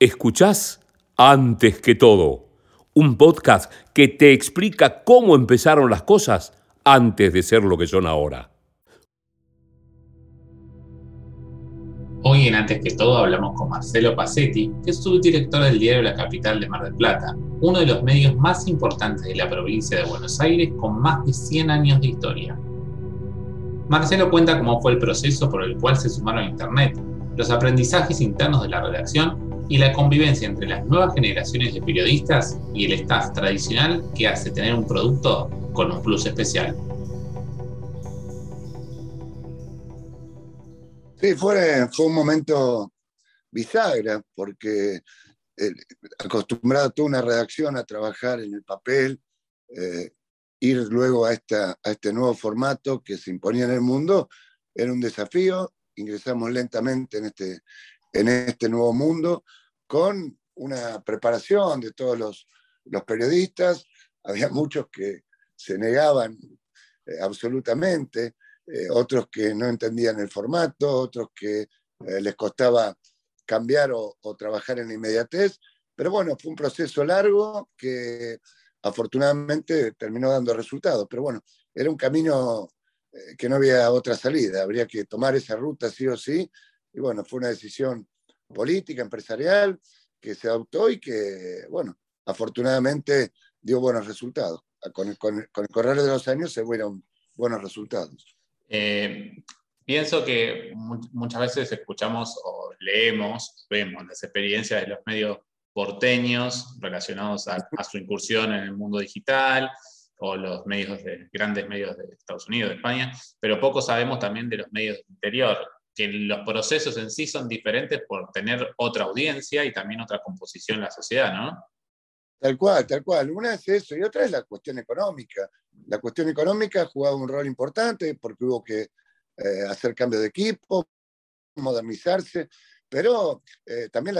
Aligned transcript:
Escuchás 0.00 0.78
antes 1.16 1.80
que 1.80 1.96
todo, 1.96 2.46
un 2.94 3.16
podcast 3.16 3.72
que 3.92 4.06
te 4.06 4.32
explica 4.32 5.02
cómo 5.02 5.34
empezaron 5.34 5.90
las 5.90 6.04
cosas 6.04 6.52
antes 6.84 7.32
de 7.32 7.42
ser 7.42 7.64
lo 7.64 7.76
que 7.76 7.88
son 7.88 8.06
ahora. 8.06 8.48
Hoy 12.22 12.46
en 12.46 12.54
Antes 12.54 12.80
que 12.80 12.94
todo 12.94 13.18
hablamos 13.18 13.56
con 13.56 13.70
Marcelo 13.70 14.14
Pacetti, 14.14 14.70
que 14.84 14.92
es 14.92 15.02
subdirector 15.02 15.64
del 15.64 15.80
diario 15.80 16.02
La 16.04 16.14
Capital 16.14 16.60
de 16.60 16.68
Mar 16.68 16.84
del 16.84 16.94
Plata, 16.94 17.36
uno 17.60 17.80
de 17.80 17.86
los 17.86 18.00
medios 18.04 18.36
más 18.36 18.68
importantes 18.68 19.24
de 19.24 19.34
la 19.34 19.50
provincia 19.50 19.98
de 19.98 20.04
Buenos 20.04 20.40
Aires 20.40 20.70
con 20.78 21.00
más 21.00 21.26
de 21.26 21.32
100 21.32 21.72
años 21.72 22.00
de 22.00 22.06
historia. 22.06 22.56
Marcelo 23.88 24.30
cuenta 24.30 24.56
cómo 24.58 24.80
fue 24.80 24.92
el 24.92 24.98
proceso 25.00 25.50
por 25.50 25.64
el 25.64 25.76
cual 25.76 25.96
se 25.96 26.08
sumaron 26.08 26.44
a 26.44 26.50
Internet, 26.50 26.96
los 27.36 27.50
aprendizajes 27.50 28.20
internos 28.20 28.62
de 28.62 28.68
la 28.68 28.80
redacción 28.80 29.47
y 29.68 29.78
la 29.78 29.92
convivencia 29.92 30.48
entre 30.48 30.68
las 30.68 30.84
nuevas 30.86 31.14
generaciones 31.14 31.74
de 31.74 31.82
periodistas 31.82 32.58
y 32.74 32.86
el 32.86 32.92
staff 32.92 33.32
tradicional 33.32 34.02
que 34.14 34.26
hace 34.26 34.50
tener 34.50 34.74
un 34.74 34.86
producto 34.86 35.50
con 35.72 35.92
un 35.92 36.02
plus 36.02 36.26
especial. 36.26 36.76
Sí, 41.20 41.34
fue, 41.34 41.88
fue 41.92 42.06
un 42.06 42.14
momento 42.14 42.92
bisagra, 43.50 44.22
porque 44.34 45.02
eh, 45.56 45.72
acostumbrado 46.18 46.90
toda 46.90 47.08
una 47.08 47.22
redacción 47.22 47.76
a 47.76 47.84
trabajar 47.84 48.40
en 48.40 48.54
el 48.54 48.62
papel, 48.62 49.20
eh, 49.68 50.12
ir 50.60 50.78
luego 50.88 51.26
a, 51.26 51.32
esta, 51.32 51.76
a 51.82 51.90
este 51.90 52.12
nuevo 52.12 52.34
formato 52.34 53.02
que 53.02 53.16
se 53.16 53.30
imponía 53.30 53.64
en 53.64 53.72
el 53.72 53.80
mundo, 53.80 54.28
era 54.74 54.92
un 54.92 55.00
desafío. 55.00 55.74
Ingresamos 55.96 56.52
lentamente 56.52 57.18
en 57.18 57.24
este, 57.26 57.60
en 58.12 58.28
este 58.28 58.68
nuevo 58.68 58.92
mundo 58.92 59.44
con 59.86 60.38
una 60.56 61.02
preparación 61.02 61.80
de 61.80 61.92
todos 61.92 62.18
los, 62.18 62.46
periodistas. 63.06 63.84
Había 64.24 64.48
muchos 64.48 64.86
que 64.90 65.24
se 65.54 65.76
negaban 65.78 66.38
eh, 67.04 67.20
absolutamente, 67.20 68.36
eh, 68.66 68.88
otros 68.90 69.28
que 69.30 69.54
no 69.54 69.66
entendían 69.66 70.18
el 70.20 70.30
formato, 70.30 70.90
otros 70.90 71.28
que 71.34 71.60
eh, 71.60 72.20
les 72.20 72.34
costaba 72.34 72.96
cambiar 73.44 73.92
o, 73.92 74.16
trabajar 74.38 74.78
en 74.78 74.88
la 74.88 74.94
inmediatez. 74.94 75.58
Pero 75.94 76.10
bueno, 76.10 76.36
fue 76.40 76.50
un 76.50 76.56
proceso 76.56 77.04
largo 77.04 77.70
que 77.76 78.38
afortunadamente 78.82 79.92
terminó 79.92 80.30
dando 80.30 80.54
resultados. 80.54 81.06
Pero 81.10 81.22
bueno, 81.22 81.42
era 81.74 81.90
un 81.90 81.96
camino 81.96 82.68
que 83.36 83.48
no 83.48 83.56
había 83.56 83.90
otra 83.90 84.14
salida, 84.16 84.62
habría 84.62 84.86
que 84.86 85.04
tomar 85.04 85.34
esa 85.34 85.56
ruta 85.56 85.90
sí 85.90 86.06
o 86.06 86.16
sí. 86.16 86.50
Y 86.92 87.00
bueno, 87.00 87.24
fue 87.24 87.38
una 87.38 87.48
decisión 87.48 88.06
política, 88.48 89.02
empresarial, 89.02 89.78
que 90.20 90.34
se 90.34 90.48
adoptó 90.48 90.90
y 90.90 90.98
que, 90.98 91.66
bueno, 91.70 91.96
afortunadamente 92.26 93.32
dio 93.60 93.80
buenos 93.80 94.06
resultados. 94.06 94.60
Con 94.92 95.08
el, 95.08 95.18
con 95.18 95.66
correr 95.72 95.96
de 95.96 96.06
los 96.06 96.28
años 96.28 96.52
se 96.52 96.64
fueron 96.64 97.04
buenos 97.34 97.60
resultados. 97.62 98.36
Eh, 98.68 99.42
pienso 99.84 100.24
que 100.24 100.72
muchas 100.74 101.40
veces 101.40 101.72
escuchamos 101.72 102.38
o 102.44 102.70
leemos, 102.80 103.66
vemos 103.68 104.06
las 104.06 104.22
experiencias 104.22 104.82
de 104.82 104.88
los 104.88 104.98
medios 105.06 105.38
porteños 105.72 106.76
relacionados 106.80 107.48
a, 107.48 107.56
a, 107.76 107.84
su 107.84 107.98
incursión 107.98 108.52
en 108.52 108.64
el 108.64 108.76
mundo 108.76 108.98
digital 108.98 109.70
o 110.18 110.36
los 110.36 110.66
medios 110.66 111.02
de 111.04 111.28
grandes 111.32 111.68
medios 111.68 111.96
de 111.96 112.04
Estados 112.12 112.48
Unidos, 112.48 112.70
de 112.70 112.76
España, 112.76 113.12
pero 113.38 113.60
poco 113.60 113.80
sabemos 113.80 114.18
también 114.18 114.48
de 114.48 114.58
los 114.58 114.72
medios 114.72 114.96
del 114.96 115.06
interior, 115.10 115.56
que 115.98 116.06
los 116.06 116.46
procesos 116.46 116.96
en 116.96 117.10
sí 117.10 117.26
son 117.26 117.48
diferentes 117.48 118.02
por 118.06 118.30
tener 118.30 118.72
otra 118.76 119.02
audiencia 119.02 119.64
y 119.64 119.72
también 119.72 120.00
otra 120.00 120.20
composición 120.22 120.76
en 120.76 120.84
la 120.84 120.92
sociedad, 120.92 121.34
¿no? 121.34 121.60
Tal 122.38 122.56
cual, 122.56 122.86
tal 122.86 123.02
cual. 123.02 123.32
Una 123.32 123.54
es 123.54 123.66
eso 123.66 123.96
y 123.96 124.02
otra 124.04 124.24
es 124.24 124.30
la 124.30 124.44
cuestión 124.44 124.78
económica. 124.78 125.50
La 125.88 125.98
cuestión 125.98 126.28
económica 126.28 126.82
ha 126.82 126.86
jugado 126.86 127.16
un 127.16 127.28
rol 127.28 127.48
importante 127.48 128.14
porque 128.14 128.44
hubo 128.44 128.62
que 128.62 128.82
eh, 128.82 129.64
hacer 129.68 129.92
cambio 129.92 130.20
de 130.20 130.28
equipo, 130.28 130.88
modernizarse, 131.56 132.48
pero 132.88 133.42
eh, 133.66 133.88
también 133.90 134.18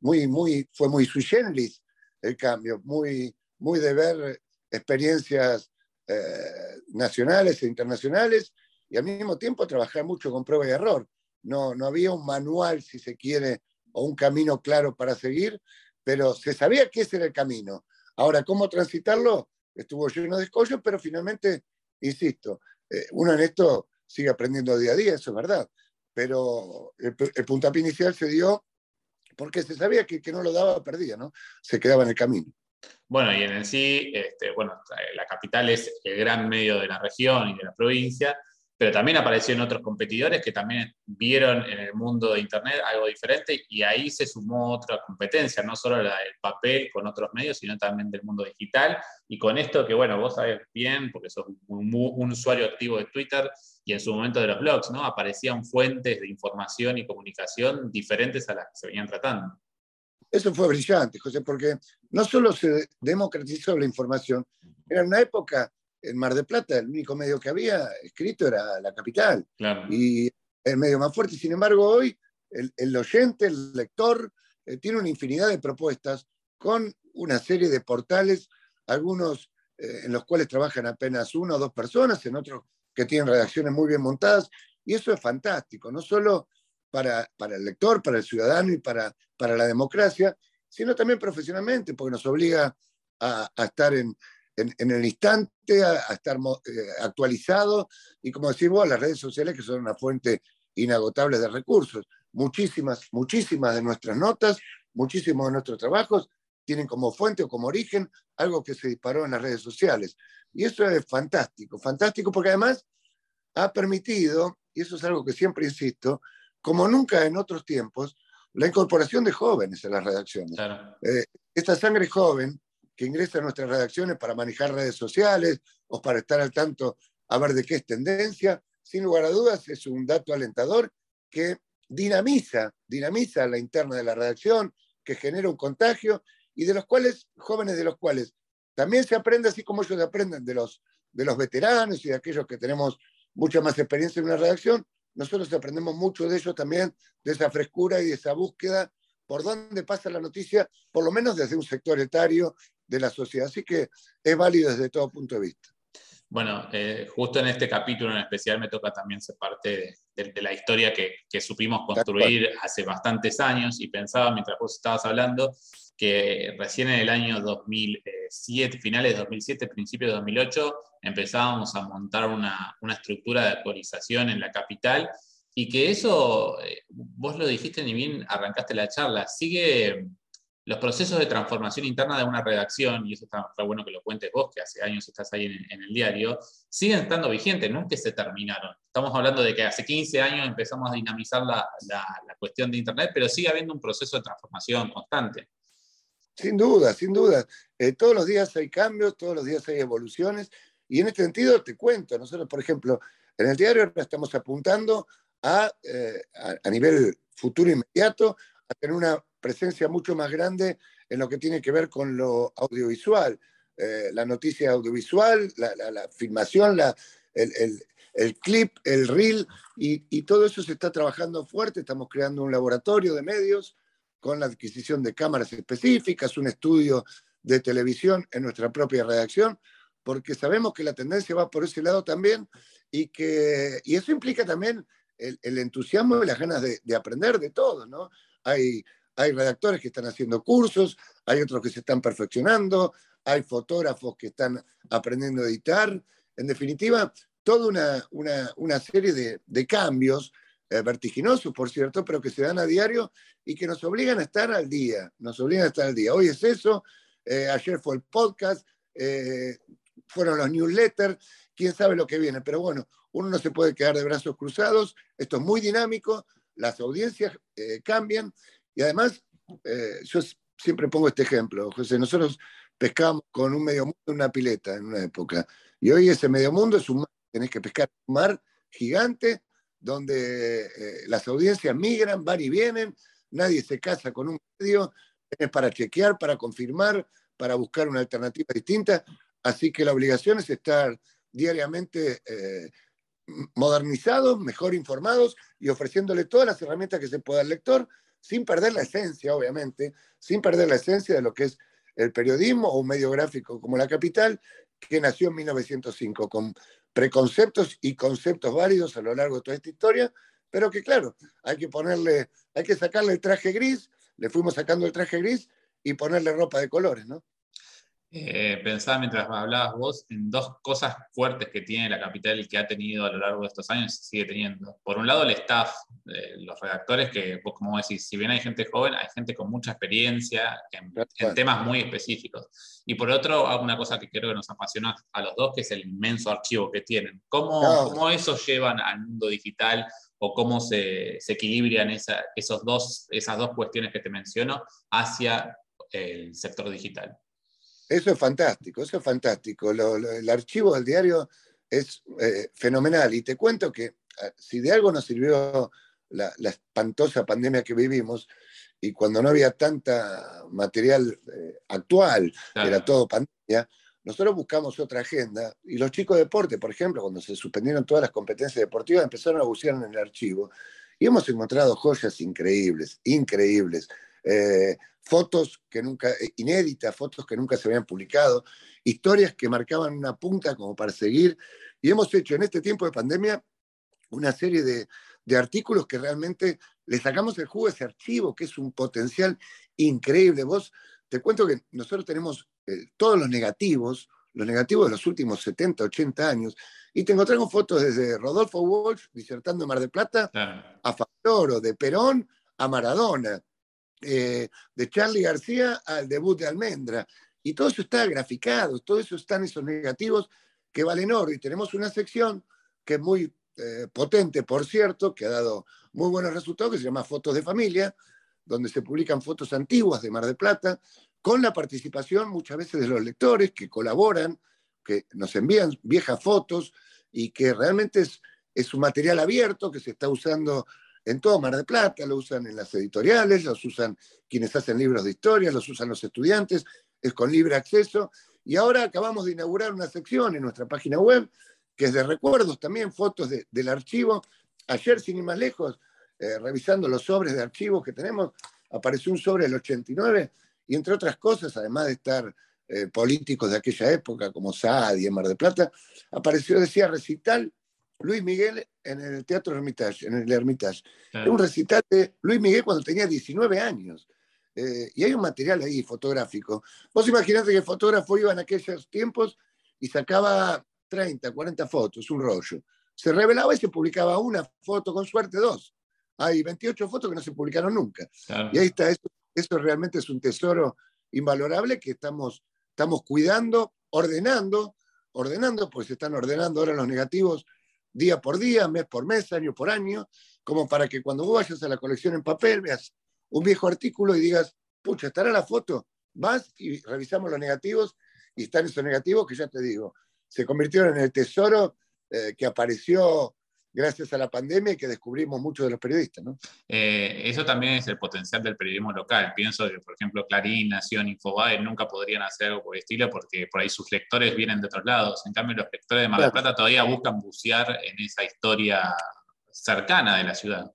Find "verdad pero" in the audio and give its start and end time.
25.36-26.92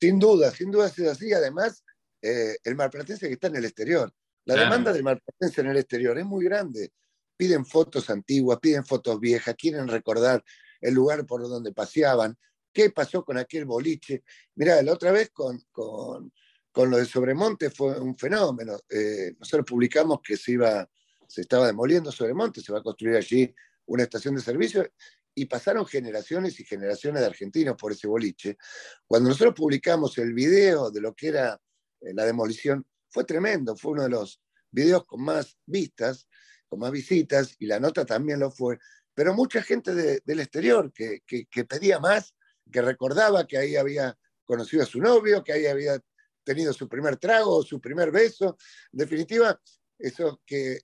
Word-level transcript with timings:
Sin 0.00 0.18
duda, 0.18 0.50
sin 0.50 0.70
duda 0.70 0.86
es 0.86 0.98
así. 1.00 1.32
Además, 1.32 1.84
eh, 2.22 2.56
el 2.64 2.74
marplatense 2.74 3.28
que 3.28 3.34
está 3.34 3.46
en 3.48 3.56
el 3.56 3.64
exterior. 3.64 4.12
La 4.44 4.54
demanda 4.54 4.92
del 4.92 5.02
marplatense 5.02 5.60
en 5.60 5.68
el 5.68 5.76
exterior 5.76 6.16
es 6.18 6.24
muy 6.24 6.44
grande. 6.44 6.92
Piden 7.36 7.66
fotos 7.66 8.08
antiguas, 8.10 8.58
piden 8.60 8.84
fotos 8.84 9.18
viejas, 9.18 9.54
quieren 9.58 9.88
recordar 9.88 10.42
el 10.80 10.94
lugar 10.94 11.26
por 11.26 11.42
donde 11.42 11.72
paseaban, 11.72 12.36
qué 12.72 12.90
pasó 12.90 13.24
con 13.24 13.38
aquel 13.38 13.64
boliche. 13.64 14.22
Mirá, 14.54 14.82
la 14.82 14.92
otra 14.92 15.10
vez 15.10 15.30
con, 15.30 15.60
con, 15.72 16.30
lo 16.90 16.98
de 16.98 17.06
Sobremonte 17.06 17.70
fue 17.70 17.98
un 17.98 18.16
fenómeno. 18.18 18.78
Eh, 18.88 19.34
nosotros 19.38 19.64
publicamos 19.66 20.20
que 20.22 20.36
se, 20.36 20.52
iba, 20.52 20.88
se 21.26 21.40
estaba 21.40 21.66
demoliendo 21.66 22.12
Sobremonte, 22.12 22.60
se 22.60 22.72
va 22.72 22.80
a 22.80 22.82
construir 22.82 23.16
allí 23.16 23.54
una 23.86 24.02
estación 24.02 24.34
de 24.34 24.42
servicio 24.42 24.86
y 25.34 25.46
pasaron 25.46 25.86
generaciones 25.86 26.58
y 26.60 26.64
generaciones 26.64 27.20
de 27.20 27.26
argentinos 27.26 27.76
por 27.76 27.92
ese 27.92 28.06
boliche. 28.06 28.56
Cuando 29.06 29.28
nosotros 29.28 29.54
publicamos 29.54 30.16
el 30.18 30.32
video 30.32 30.90
de 30.90 31.00
lo 31.00 31.14
que 31.14 31.28
era 31.28 31.60
eh, 32.00 32.12
la 32.14 32.24
demolición, 32.24 32.86
fue 33.08 33.24
tremendo, 33.24 33.76
fue 33.76 33.92
uno 33.92 34.02
de 34.02 34.10
los 34.10 34.40
videos 34.70 35.04
con 35.04 35.22
más 35.22 35.58
vistas, 35.66 36.28
con 36.68 36.80
más 36.80 36.90
visitas, 36.90 37.54
y 37.58 37.66
la 37.66 37.78
nota 37.78 38.04
también 38.04 38.40
lo 38.40 38.50
fue, 38.50 38.78
pero 39.16 39.32
mucha 39.32 39.62
gente 39.62 39.94
del 39.94 40.40
exterior 40.40 40.92
que, 40.92 41.64
pedía 41.64 41.98
más, 41.98 42.34
que 42.70 42.82
recordaba 42.82 43.46
que 43.46 43.56
ahí 43.56 43.74
había 43.74 44.14
conocido 44.44 44.82
a 44.82 44.86
su 44.86 45.00
novio, 45.00 45.42
que 45.42 45.54
ahí 45.54 45.64
había 45.64 45.98
tenido 46.44 46.70
su 46.74 46.86
primer 46.86 47.16
trago, 47.16 47.62
su 47.62 47.80
primer 47.80 48.10
beso. 48.12 48.58
En 48.92 48.98
definitiva, 48.98 49.58
eso 49.98 50.42
que, 50.44 50.82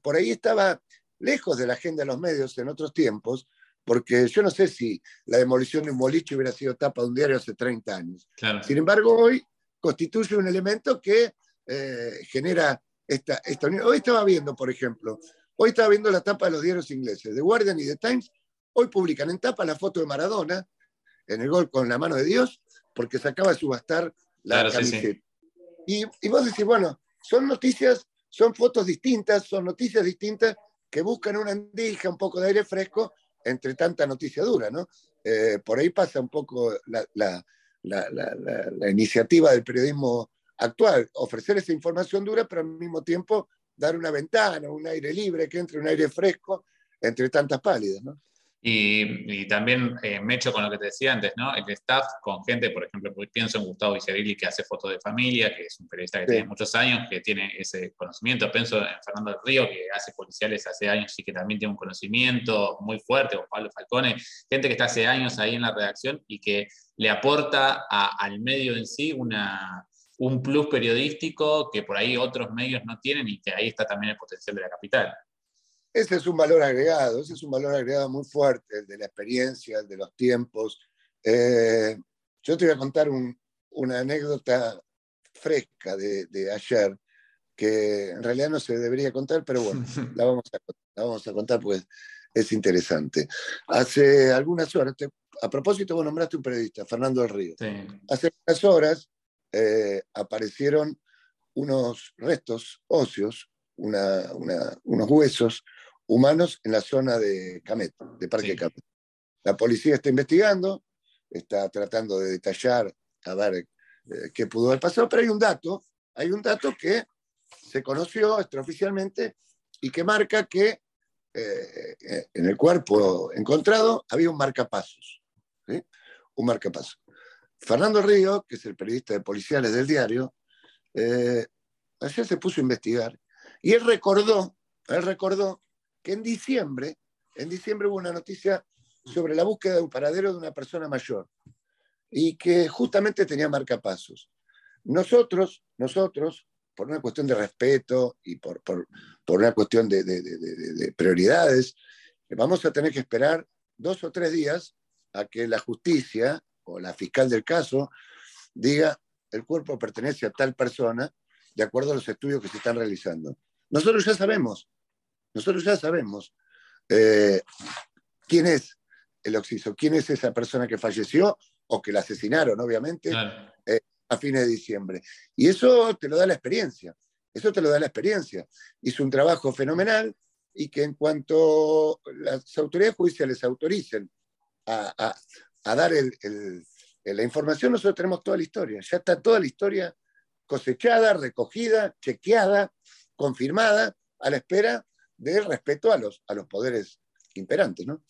por 0.00 0.16
ahí 0.16 0.30
estaba 0.30 0.80
lejos 1.18 1.58
de 1.58 1.66
la 1.66 1.74
agenda 1.74 2.02
de 2.02 2.06
los 2.06 2.18
medios 2.18 2.56
en 2.56 2.68
otros 2.68 2.94
tiempos, 2.94 3.46
porque 3.84 4.26
yo 4.26 4.42
no 4.42 4.50
sé 4.50 4.68
si 4.68 4.98
la 5.26 5.36
demolición 5.36 5.84
de 5.84 5.90
un 5.90 5.98
boliche 5.98 6.34
hubiera 6.34 6.52
sido 6.52 6.76
tapa 6.76 7.02
de 7.02 7.08
un 7.08 7.14
diario 7.14 7.36
hace 7.36 7.52
30 7.52 7.94
años. 7.94 8.26
Sin 8.66 8.78
embargo, 8.78 9.14
hoy 9.14 9.46
constituye 9.78 10.34
un 10.34 10.48
elemento 10.48 10.98
que 10.98 11.34
eh, 11.66 12.20
genera 12.26 12.82
esta, 13.06 13.42
esta 13.44 13.66
unión. 13.66 13.84
Hoy 13.84 13.98
estaba 13.98 14.24
viendo, 14.24 14.56
por 14.56 14.70
ejemplo, 14.70 15.20
Hoy 15.56 15.70
estaba 15.70 15.88
viendo 15.88 16.10
la 16.10 16.20
tapa 16.20 16.46
de 16.46 16.52
los 16.52 16.62
diarios 16.62 16.90
ingleses, 16.90 17.34
The 17.34 17.40
Guardian 17.40 17.78
y 17.80 17.86
The 17.86 17.96
Times. 17.96 18.30
Hoy 18.74 18.88
publican 18.88 19.30
en 19.30 19.38
tapa 19.38 19.64
la 19.64 19.74
foto 19.74 20.00
de 20.00 20.06
Maradona 20.06 20.66
en 21.26 21.40
el 21.40 21.48
gol 21.48 21.70
con 21.70 21.88
la 21.88 21.98
mano 21.98 22.14
de 22.14 22.24
Dios, 22.24 22.60
porque 22.94 23.18
se 23.18 23.28
acaba 23.28 23.52
de 23.52 23.58
subastar 23.58 24.14
la 24.42 24.70
camiseta. 24.70 25.20
Y, 25.86 26.04
y, 26.20 26.28
vos 26.28 26.44
decís, 26.44 26.64
bueno, 26.64 27.00
son 27.22 27.46
noticias, 27.48 28.06
son 28.28 28.54
fotos 28.54 28.86
distintas, 28.86 29.44
son 29.44 29.64
noticias 29.64 30.04
distintas 30.04 30.56
que 30.90 31.00
buscan 31.00 31.36
una 31.36 31.52
andija, 31.52 32.08
un 32.08 32.18
poco 32.18 32.40
de 32.40 32.48
aire 32.48 32.64
fresco 32.64 33.12
entre 33.44 33.74
tanta 33.74 34.06
noticia 34.06 34.42
dura, 34.42 34.70
¿no? 34.70 34.88
Eh, 35.22 35.58
por 35.64 35.78
ahí 35.78 35.90
pasa 35.90 36.20
un 36.20 36.28
poco 36.28 36.72
la, 36.86 37.04
la, 37.14 37.44
iniciativa 38.90 39.52
del 39.52 39.64
periodismo 39.64 40.30
actual, 40.58 41.08
ofrecer 41.14 41.56
esa 41.56 41.72
información 41.72 42.24
dura, 42.24 42.46
pero 42.46 42.62
al 42.62 42.68
mismo 42.68 43.02
tiempo 43.02 43.48
dar 43.76 43.96
una 43.96 44.10
ventana, 44.10 44.70
un 44.70 44.86
aire 44.86 45.12
libre, 45.12 45.48
que 45.48 45.58
entre 45.58 45.78
un 45.78 45.88
aire 45.88 46.08
fresco 46.08 46.64
entre 47.00 47.28
tantas 47.28 47.60
pálidas, 47.60 48.02
¿no? 48.02 48.20
Y, 48.68 49.46
también 49.46 49.96
eh, 50.02 50.18
me 50.18 50.34
echo 50.34 50.52
con 50.52 50.64
lo 50.64 50.68
que 50.68 50.78
te 50.78 50.86
decía 50.86 51.12
antes, 51.12 51.32
¿no? 51.36 51.54
El 51.54 51.62
staff 51.68 52.04
con 52.20 52.42
gente, 52.44 52.70
por 52.70 52.84
ejemplo, 52.84 53.14
pienso 53.32 53.58
en 53.58 53.64
Gustavo 53.64 53.94
Vicerilli 53.94 54.36
que 54.36 54.46
hace 54.46 54.64
fotos 54.64 54.90
de 54.90 54.98
familia, 54.98 55.54
que 55.54 55.66
es 55.66 55.78
un 55.78 55.86
periodista 55.86 56.18
que 56.18 56.26
tiene 56.26 56.48
muchos 56.48 56.74
años, 56.74 57.06
que 57.08 57.20
tiene 57.20 57.52
ese 57.56 57.92
conocimiento. 57.94 58.50
Pienso 58.50 58.78
en 58.78 58.96
Fernando 59.04 59.30
del 59.30 59.40
Río, 59.44 59.68
que 59.68 59.86
hace 59.94 60.12
policiales 60.16 60.66
hace 60.66 60.88
años 60.88 61.16
y 61.16 61.22
que 61.22 61.32
también 61.32 61.60
tiene 61.60 61.70
un 61.70 61.76
conocimiento 61.76 62.78
muy 62.80 62.98
fuerte, 62.98 63.36
o 63.36 63.46
Pablo 63.48 63.70
Falcone, 63.70 64.16
gente 64.50 64.66
que 64.66 64.72
está 64.72 64.86
hace 64.86 65.06
años 65.06 65.38
ahí 65.38 65.54
en 65.54 65.62
la 65.62 65.72
redacción 65.72 66.20
y 66.26 66.40
que 66.40 66.66
le 66.96 67.08
aporta 67.08 67.84
al 67.88 68.40
medio 68.40 68.74
en 68.76 68.86
sí 68.86 69.12
una, 69.12 69.86
un 70.18 70.42
plus 70.42 70.66
periodístico 70.68 71.70
que 71.70 71.82
por 71.82 71.96
ahí 71.96 72.16
otros 72.16 72.50
medios 72.52 72.82
no 72.84 72.98
tienen 73.00 73.28
y 73.28 73.40
que 73.40 73.52
ahí 73.52 73.68
está 73.68 73.84
también 73.84 74.12
el 74.12 74.16
potencial 74.16 74.56
de 74.56 74.62
la 74.62 74.70
capital. 74.70 75.14
Ese 75.92 76.16
es 76.16 76.26
un 76.26 76.36
valor 76.36 76.62
agregado, 76.62 77.20
ese 77.20 77.34
es 77.34 77.42
un 77.42 77.50
valor 77.50 77.74
agregado 77.74 78.08
muy 78.08 78.24
fuerte, 78.24 78.80
el 78.80 78.86
de 78.86 78.98
la 78.98 79.06
experiencia, 79.06 79.78
el 79.78 79.88
de 79.88 79.96
los 79.96 80.14
tiempos. 80.14 80.78
Eh, 81.22 81.96
yo 82.42 82.56
te 82.56 82.66
voy 82.66 82.74
a 82.74 82.78
contar 82.78 83.08
una 83.70 84.00
anécdota 84.00 84.80
fresca 85.32 85.96
de, 85.96 86.52
ayer, 86.52 86.96
que 87.54 88.10
en 88.10 88.22
realidad 88.22 88.50
no 88.50 88.60
se 88.60 88.78
debería 88.78 89.12
contar, 89.12 89.44
pero 89.44 89.62
bueno, 89.62 89.84
la 90.14 90.24
vamos 90.24 90.44
a, 90.52 90.58
la 90.96 91.04
vamos 91.04 91.26
a 91.26 91.32
contar 91.32 91.60
pues 91.60 91.86
es 92.32 92.52
interesante. 92.52 93.26
Hace 93.68 94.30
algunas 94.30 94.74
horas, 94.76 94.94
a 95.40 95.48
propósito, 95.48 95.94
vos 95.94 96.04
nombraste 96.04 96.36
un 96.36 96.42
periodista, 96.42 96.84
Fernando 96.84 97.22
del 97.22 97.30
Río. 97.30 97.54
Hace 98.08 98.30
unas 98.46 98.64
horas 98.64 99.08
eh, 99.52 100.02
aparecieron 100.14 100.98
unos 101.54 102.14
restos 102.16 102.82
óseos, 102.86 103.50
unos 103.76 105.10
huesos 105.10 105.64
humanos 106.06 106.60
en 106.62 106.72
la 106.72 106.80
zona 106.80 107.18
de 107.18 107.62
Camet, 107.64 107.94
de 108.18 108.28
Parque 108.28 108.56
Camet. 108.56 108.84
La 109.44 109.56
policía 109.56 109.94
está 109.94 110.08
investigando, 110.08 110.84
está 111.30 111.68
tratando 111.68 112.18
de 112.18 112.32
detallar 112.32 112.92
a 113.24 113.34
ver 113.34 113.54
eh, 113.54 114.30
qué 114.34 114.46
pudo 114.46 114.68
haber 114.68 114.80
pasado, 114.80 115.08
pero 115.08 115.22
hay 115.22 115.28
un 115.28 115.38
dato, 115.38 115.84
hay 116.14 116.30
un 116.30 116.42
dato 116.42 116.74
que 116.78 117.04
se 117.46 117.82
conoció 117.82 118.40
extraoficialmente 118.40 119.36
y 119.80 119.90
que 119.90 120.04
marca 120.04 120.44
que 120.46 120.82
eh, 121.34 122.26
en 122.32 122.46
el 122.46 122.56
cuerpo 122.56 123.32
encontrado 123.32 124.04
había 124.08 124.30
un 124.30 124.36
marcapasos, 124.36 125.22
un 126.34 126.46
marcapasos. 126.46 126.98
Fernando 127.58 128.02
Río, 128.02 128.44
que 128.48 128.56
es 128.56 128.64
el 128.66 128.76
periodista 128.76 129.14
de 129.14 129.20
policiales 129.20 129.72
del 129.72 129.86
diario, 129.86 130.34
eh, 130.94 131.46
ayer 132.00 132.26
se 132.26 132.36
puso 132.36 132.60
a 132.60 132.62
investigar 132.62 133.18
y 133.62 133.72
él 133.72 133.84
recordó, 133.84 134.56
él 134.88 135.02
recordó 135.02 135.62
que 136.02 136.12
en 136.12 136.22
diciembre, 136.22 136.98
en 137.34 137.48
diciembre 137.48 137.88
hubo 137.88 137.96
una 137.96 138.12
noticia 138.12 138.64
sobre 139.04 139.34
la 139.34 139.44
búsqueda 139.44 139.76
de 139.76 139.82
un 139.82 139.90
paradero 139.90 140.32
de 140.32 140.38
una 140.38 140.52
persona 140.52 140.88
mayor 140.88 141.28
y 142.10 142.36
que 142.36 142.68
justamente 142.68 143.26
tenía 143.26 143.48
marcapasos. 143.48 144.30
Nosotros, 144.84 145.64
nosotros, 145.78 146.46
por 146.74 146.88
una 146.88 147.00
cuestión 147.00 147.26
de 147.26 147.34
respeto 147.34 148.16
y 148.22 148.36
por, 148.36 148.62
por, 148.62 148.86
una 149.26 149.52
cuestión 149.52 149.88
de 149.88 150.94
prioridades, 150.96 151.74
vamos 152.30 152.64
a 152.64 152.72
tener 152.72 152.92
que 152.92 153.00
esperar 153.00 153.46
dos 153.76 154.02
o 154.04 154.12
tres 154.12 154.32
días 154.32 154.76
a 155.12 155.24
que 155.24 155.48
la 155.48 155.58
justicia 155.58 156.42
o 156.66 156.78
la 156.80 156.94
fiscal 156.94 157.28
del 157.28 157.44
caso 157.44 157.90
diga 158.54 158.98
el 159.30 159.44
cuerpo 159.44 159.78
pertenece 159.78 160.26
a 160.26 160.30
tal 160.30 160.54
persona 160.54 161.12
de 161.54 161.62
acuerdo 161.62 161.92
a 161.92 161.94
los 161.94 162.08
estudios 162.08 162.40
que 162.40 162.48
se 162.48 162.58
están 162.58 162.76
realizando. 162.76 163.36
Nosotros 163.70 164.04
ya 164.04 164.14
sabemos, 164.14 164.68
nosotros 165.34 165.64
ya 165.64 165.76
sabemos 165.76 166.34
eh, 166.88 167.42
quién 168.28 168.46
es 168.46 168.78
el 169.22 169.36
oxiso, 169.36 169.74
quién 169.74 169.94
es 169.94 170.08
esa 170.10 170.32
persona 170.32 170.66
que 170.66 170.78
falleció 170.78 171.36
o 171.68 171.82
que 171.82 171.92
la 171.92 172.00
asesinaron, 172.00 172.60
obviamente, 172.60 173.10
eh, 173.66 173.80
a 174.08 174.16
fines 174.16 174.42
de 174.42 174.48
diciembre. 174.48 175.02
Y 175.34 175.48
eso 175.48 175.96
te 175.96 176.08
lo 176.08 176.16
da 176.16 176.26
la 176.26 176.34
experiencia. 176.34 176.94
Eso 177.34 177.52
te 177.52 177.60
lo 177.60 177.68
da 177.68 177.80
la 177.80 177.86
experiencia. 177.86 178.46
Hizo 178.82 179.02
un 179.02 179.10
trabajo 179.10 179.52
fenomenal 179.52 180.14
y 180.54 180.68
que 180.68 180.84
en 180.84 180.94
cuanto 180.94 182.00
las 182.14 182.56
autoridades 182.56 182.96
judiciales 182.96 183.42
autoricen 183.44 184.10
a, 184.66 185.14
dar 185.74 185.90
la 185.90 187.22
información, 187.22 187.72
nosotros 187.72 187.94
tenemos 187.94 188.22
toda 188.22 188.36
la 188.36 188.42
historia. 188.42 188.80
Ya 188.80 188.98
está 188.98 189.20
toda 189.20 189.40
la 189.40 189.46
historia 189.46 189.94
cosechada, 190.46 191.14
recogida, 191.14 191.94
chequeada, 192.00 192.72
confirmada, 193.16 193.96
a 194.20 194.30
la 194.30 194.36
espera 194.36 194.86
del 195.16 195.44
respeto 195.44 195.92
a 195.92 195.98
los, 195.98 196.22
a 196.26 196.34
los 196.34 196.46
poderes 196.46 197.00
imperantes. 197.34 197.86
¿no? 197.86 198.02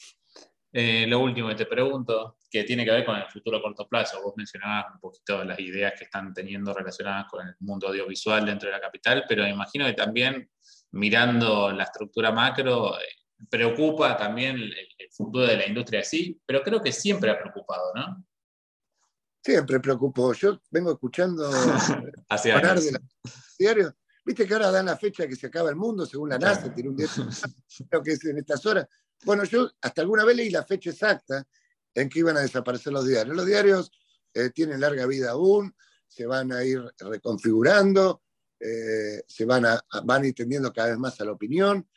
Eh, 0.72 1.06
lo 1.06 1.20
último 1.20 1.48
que 1.48 1.54
te 1.54 1.66
pregunto, 1.66 2.36
que 2.50 2.64
tiene 2.64 2.84
que 2.84 2.90
ver 2.90 3.04
con 3.04 3.16
el 3.16 3.26
futuro 3.28 3.58
a 3.58 3.62
corto 3.62 3.88
plazo. 3.88 4.22
Vos 4.22 4.34
mencionabas 4.36 4.94
un 4.94 5.00
poquito 5.00 5.42
las 5.44 5.58
ideas 5.58 5.94
que 5.96 6.04
están 6.04 6.34
teniendo 6.34 6.72
relacionadas 6.74 7.26
con 7.30 7.46
el 7.46 7.54
mundo 7.60 7.88
audiovisual 7.88 8.44
dentro 8.44 8.68
de 8.68 8.74
la 8.74 8.80
capital, 8.80 9.24
pero 9.28 9.44
me 9.44 9.50
imagino 9.50 9.86
que 9.86 9.94
también 9.94 10.50
mirando 10.92 11.72
la 11.72 11.84
estructura 11.84 12.30
macro, 12.30 12.98
eh, 13.00 13.04
preocupa 13.50 14.16
también 14.16 14.56
el, 14.56 14.72
futuro 15.10 15.46
de 15.46 15.56
la 15.56 15.66
industria 15.66 16.00
así, 16.00 16.38
pero 16.44 16.62
creo 16.62 16.82
que 16.82 16.92
siempre 16.92 17.30
ha 17.30 17.38
preocupado, 17.38 17.92
¿no? 17.94 18.26
Siempre 19.42 19.80
preocupó. 19.80 20.34
Yo 20.34 20.60
vengo 20.70 20.92
escuchando 20.92 21.48
hablar 22.28 22.80
de 22.80 22.92
la 22.92 23.00
diario. 23.58 23.96
Viste 24.24 24.46
que 24.46 24.54
ahora 24.54 24.72
dan 24.72 24.86
la 24.86 24.96
fecha 24.96 25.26
que 25.28 25.36
se 25.36 25.46
acaba 25.46 25.70
el 25.70 25.76
mundo, 25.76 26.04
según 26.04 26.30
la 26.30 26.38
NASA, 26.38 26.74
tiene 26.74 26.90
un 26.90 26.96
día, 26.96 27.06
creo 27.88 28.02
que 28.02 28.12
es 28.12 28.24
en 28.24 28.38
estas 28.38 28.66
horas. 28.66 28.86
Bueno, 29.24 29.44
yo 29.44 29.70
hasta 29.80 30.02
alguna 30.02 30.24
vez 30.24 30.36
leí 30.36 30.50
la 30.50 30.64
fecha 30.64 30.90
exacta 30.90 31.46
en 31.94 32.08
que 32.08 32.18
iban 32.18 32.36
a 32.36 32.40
desaparecer 32.40 32.92
los 32.92 33.06
diarios. 33.06 33.36
Los 33.36 33.46
diarios 33.46 33.92
eh, 34.34 34.50
tienen 34.50 34.80
larga 34.80 35.06
vida 35.06 35.30
aún, 35.30 35.74
se 36.08 36.26
van 36.26 36.52
a 36.52 36.64
ir 36.64 36.82
reconfigurando, 36.98 38.22
eh, 38.58 39.22
se 39.26 39.44
van 39.44 39.64
a, 39.64 39.80
van 40.04 40.24
a 40.24 40.26
ir 40.26 40.34
tendiendo 40.34 40.72
cada 40.72 40.88
vez 40.88 40.98
más 40.98 41.20
a 41.20 41.24
la 41.24 41.32
opinión 41.32 41.88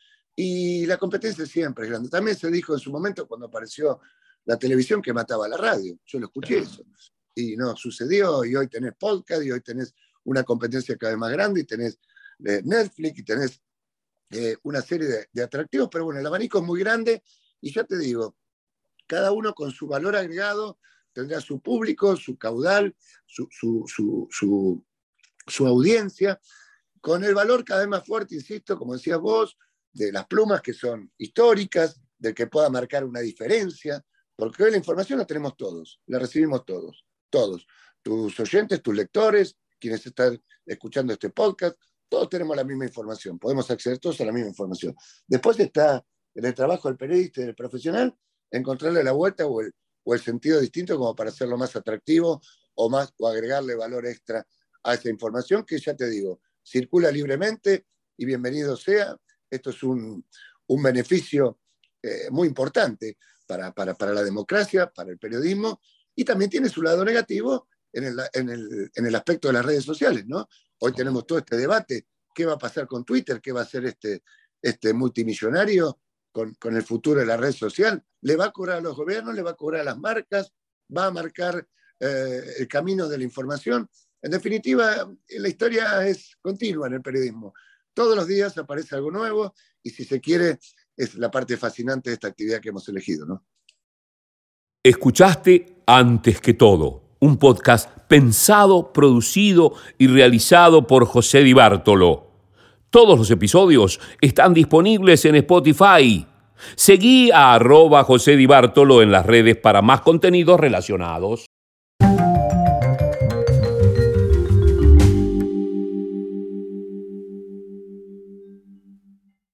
y 0.41 0.85
la 0.85 0.95
competencia 0.95 1.45
siempre 1.45 1.83
es 1.83 1.89
grande. 1.89 2.07
También 2.07 2.37
se 2.37 2.49
dijo 2.49 2.73
en 2.73 2.79
su 2.79 2.93
momento 2.93 3.27
cuando 3.27 3.47
apareció 3.47 3.99
la 4.45 4.57
televisión 4.57 5.01
que 5.01 5.11
mataba 5.11 5.49
la 5.49 5.57
radio. 5.57 5.99
Yo 6.05 6.17
lo 6.17 6.27
escuché 6.27 6.59
eso. 6.59 6.81
Y 7.35 7.57
no 7.57 7.75
sucedió 7.75 8.45
y 8.45 8.55
hoy 8.55 8.69
tenés 8.69 8.93
podcast 8.97 9.43
y 9.43 9.51
hoy 9.51 9.59
tenés 9.59 9.93
una 10.23 10.43
competencia 10.43 10.95
cada 10.95 11.11
vez 11.11 11.19
más 11.19 11.31
grande 11.33 11.59
y 11.59 11.63
tenés 11.65 11.99
eh, 12.45 12.61
Netflix 12.63 13.19
y 13.19 13.23
tenés 13.23 13.61
eh, 14.29 14.55
una 14.63 14.81
serie 14.81 15.27
de, 15.29 15.43
atractivos, 15.43 15.89
pero 15.91 16.05
bueno, 16.05 16.21
el 16.21 16.25
abanico 16.25 16.59
es 16.59 16.63
muy 16.63 16.79
grande 16.79 17.21
y 17.59 17.73
ya 17.73 17.83
te 17.83 17.97
digo, 17.97 18.37
cada 19.07 19.33
uno 19.33 19.53
con 19.53 19.71
su 19.71 19.87
valor 19.87 20.15
agregado 20.15 20.79
tendrá 21.11 21.41
su 21.41 21.59
público, 21.59 22.15
su 22.15 22.37
caudal, 22.37 22.95
su, 23.25 23.49
su, 25.49 25.67
audiencia, 25.67 26.39
con 27.01 27.25
el 27.25 27.35
valor 27.35 27.65
cada 27.65 27.81
vez 27.81 27.89
más 27.89 28.05
fuerte, 28.05 28.35
insisto, 28.35 28.77
como 28.77 28.93
decías 28.93 29.19
vos, 29.19 29.57
de 29.91 30.11
las 30.11 30.27
plumas 30.27 30.61
que 30.61 30.73
son 30.73 31.11
históricas, 31.17 31.99
del 32.17 32.33
que 32.33 32.47
pueda 32.47 32.69
marcar 32.69 33.03
una 33.03 33.21
diferencia, 33.21 34.03
porque 34.35 34.63
hoy 34.63 34.71
la 34.71 34.77
información 34.77 35.19
la 35.19 35.25
tenemos 35.25 35.55
todos, 35.57 36.01
la 36.07 36.19
recibimos 36.19 36.65
todos, 36.65 37.05
todos, 37.29 37.65
tus 38.01 38.39
oyentes, 38.39 38.81
tus 38.81 38.95
lectores, 38.95 39.57
quienes 39.79 40.05
están 40.05 40.41
escuchando 40.65 41.13
este 41.13 41.29
podcast, 41.29 41.77
todos 42.07 42.29
tenemos 42.29 42.55
la 42.55 42.63
misma 42.63 42.85
información, 42.85 43.37
podemos 43.37 43.69
acceder 43.69 43.99
todos 43.99 44.19
a 44.21 44.25
la 44.25 44.31
misma 44.31 44.49
información. 44.49 44.95
Después 45.27 45.59
está 45.59 46.03
en 46.33 46.45
el 46.45 46.53
trabajo 46.53 46.87
del 46.87 46.97
periodista 46.97 47.41
y 47.41 47.45
del 47.45 47.55
profesional 47.55 48.15
encontrarle 48.51 49.03
la 49.03 49.11
vuelta 49.11 49.45
o 49.45 49.61
el, 49.61 49.73
o 50.03 50.13
el 50.13 50.19
sentido 50.19 50.59
distinto 50.59 50.97
como 50.97 51.15
para 51.15 51.29
hacerlo 51.29 51.57
más 51.57 51.75
atractivo 51.75 52.41
o, 52.75 52.89
más, 52.89 53.13
o 53.19 53.27
agregarle 53.27 53.75
valor 53.75 54.05
extra 54.07 54.45
a 54.83 54.93
esa 54.93 55.09
información 55.09 55.63
que 55.65 55.77
ya 55.79 55.95
te 55.95 56.09
digo, 56.09 56.41
circula 56.63 57.11
libremente 57.11 57.85
y 58.17 58.25
bienvenido 58.25 58.75
sea. 58.75 59.17
Esto 59.49 59.69
es 59.69 59.83
un, 59.83 60.25
un 60.67 60.83
beneficio 60.83 61.59
eh, 62.01 62.29
muy 62.31 62.47
importante 62.47 63.17
para, 63.45 63.73
para, 63.73 63.95
para, 63.95 64.13
la 64.13 64.23
democracia, 64.23 64.89
para 64.89 65.11
el 65.11 65.17
periodismo, 65.17 65.81
y 66.15 66.23
también 66.23 66.49
tiene 66.49 66.69
su 66.69 66.81
lado 66.81 67.03
negativo 67.03 67.67
en 67.91 68.03
el, 68.05 68.19
en 68.33 68.49
el, 68.49 68.91
en 68.93 69.05
el 69.05 69.15
aspecto 69.15 69.47
de 69.47 69.55
las 69.55 69.65
redes 69.65 69.83
sociales, 69.83 70.25
¿no? 70.27 70.47
Hoy 70.79 70.93
tenemos 70.93 71.25
todo 71.25 71.39
este 71.39 71.57
debate, 71.57 72.07
¿qué 72.33 72.45
va 72.45 72.53
a 72.53 72.57
pasar 72.57 72.87
con 72.87 73.03
Twitter? 73.03 73.41
¿Qué 73.41 73.51
va 73.51 73.61
a 73.61 73.63
hacer 73.63 73.85
este, 73.85 74.23
este 74.61 74.93
multimillonario 74.93 75.99
con, 76.31 76.55
el 76.75 76.83
futuro 76.83 77.19
de 77.19 77.25
la 77.25 77.37
red 77.37 77.51
social? 77.51 78.01
¿Le 78.21 78.35
va 78.35 78.45
a 78.45 78.51
cobrar 78.51 78.77
a 78.77 78.81
los 78.81 78.95
gobiernos? 78.95 79.35
¿Le 79.35 79.41
va 79.41 79.51
a 79.51 79.55
cobrar 79.55 79.81
a 79.81 79.85
las 79.85 79.97
marcas? 79.97 80.53
¿Va 80.95 81.07
a 81.07 81.11
marcar 81.11 81.67
eh, 81.99 82.43
el 82.59 82.67
camino 82.67 83.09
de 83.09 83.17
la 83.17 83.23
información? 83.23 83.89
En 84.21 84.31
definitiva, 84.31 85.11
la 85.27 85.47
historia 85.47 86.07
es 86.07 86.37
continua 86.41 86.87
en 86.87 86.93
el 86.93 87.01
periodismo. 87.01 87.53
Todos 87.99 88.15
los 88.15 88.27
días 88.27 88.57
aparece 88.57 88.95
algo 88.95 89.11
nuevo 89.11 89.53
y 89.83 89.89
si 89.89 90.05
se 90.05 90.21
quiere, 90.21 90.57
es 90.95 91.15
la 91.15 91.29
parte 91.29 91.57
fascinante 91.57 92.09
de 92.09 92.13
esta 92.13 92.29
actividad 92.29 92.61
que 92.61 92.69
hemos 92.69 92.87
elegido. 92.87 93.25
¿no? 93.25 93.43
Escuchaste 94.81 95.81
antes 95.85 96.39
que 96.39 96.53
todo 96.53 97.17
un 97.19 97.35
podcast 97.35 97.89
pensado, 98.07 98.93
producido 98.93 99.73
y 99.97 100.07
realizado 100.07 100.87
por 100.87 101.03
José 101.03 101.43
Di 101.43 101.51
Bartolo. 101.51 102.31
Todos 102.89 103.19
los 103.19 103.29
episodios 103.31 103.99
están 104.21 104.53
disponibles 104.53 105.25
en 105.25 105.35
Spotify. 105.35 106.25
Seguí 106.77 107.31
a 107.31 107.53
arroba 107.53 108.05
José 108.05 108.37
Di 108.37 108.45
Bartolo 108.45 109.01
en 109.01 109.11
las 109.11 109.25
redes 109.25 109.57
para 109.57 109.81
más 109.81 109.99
contenidos 109.99 110.57
relacionados. 110.57 111.47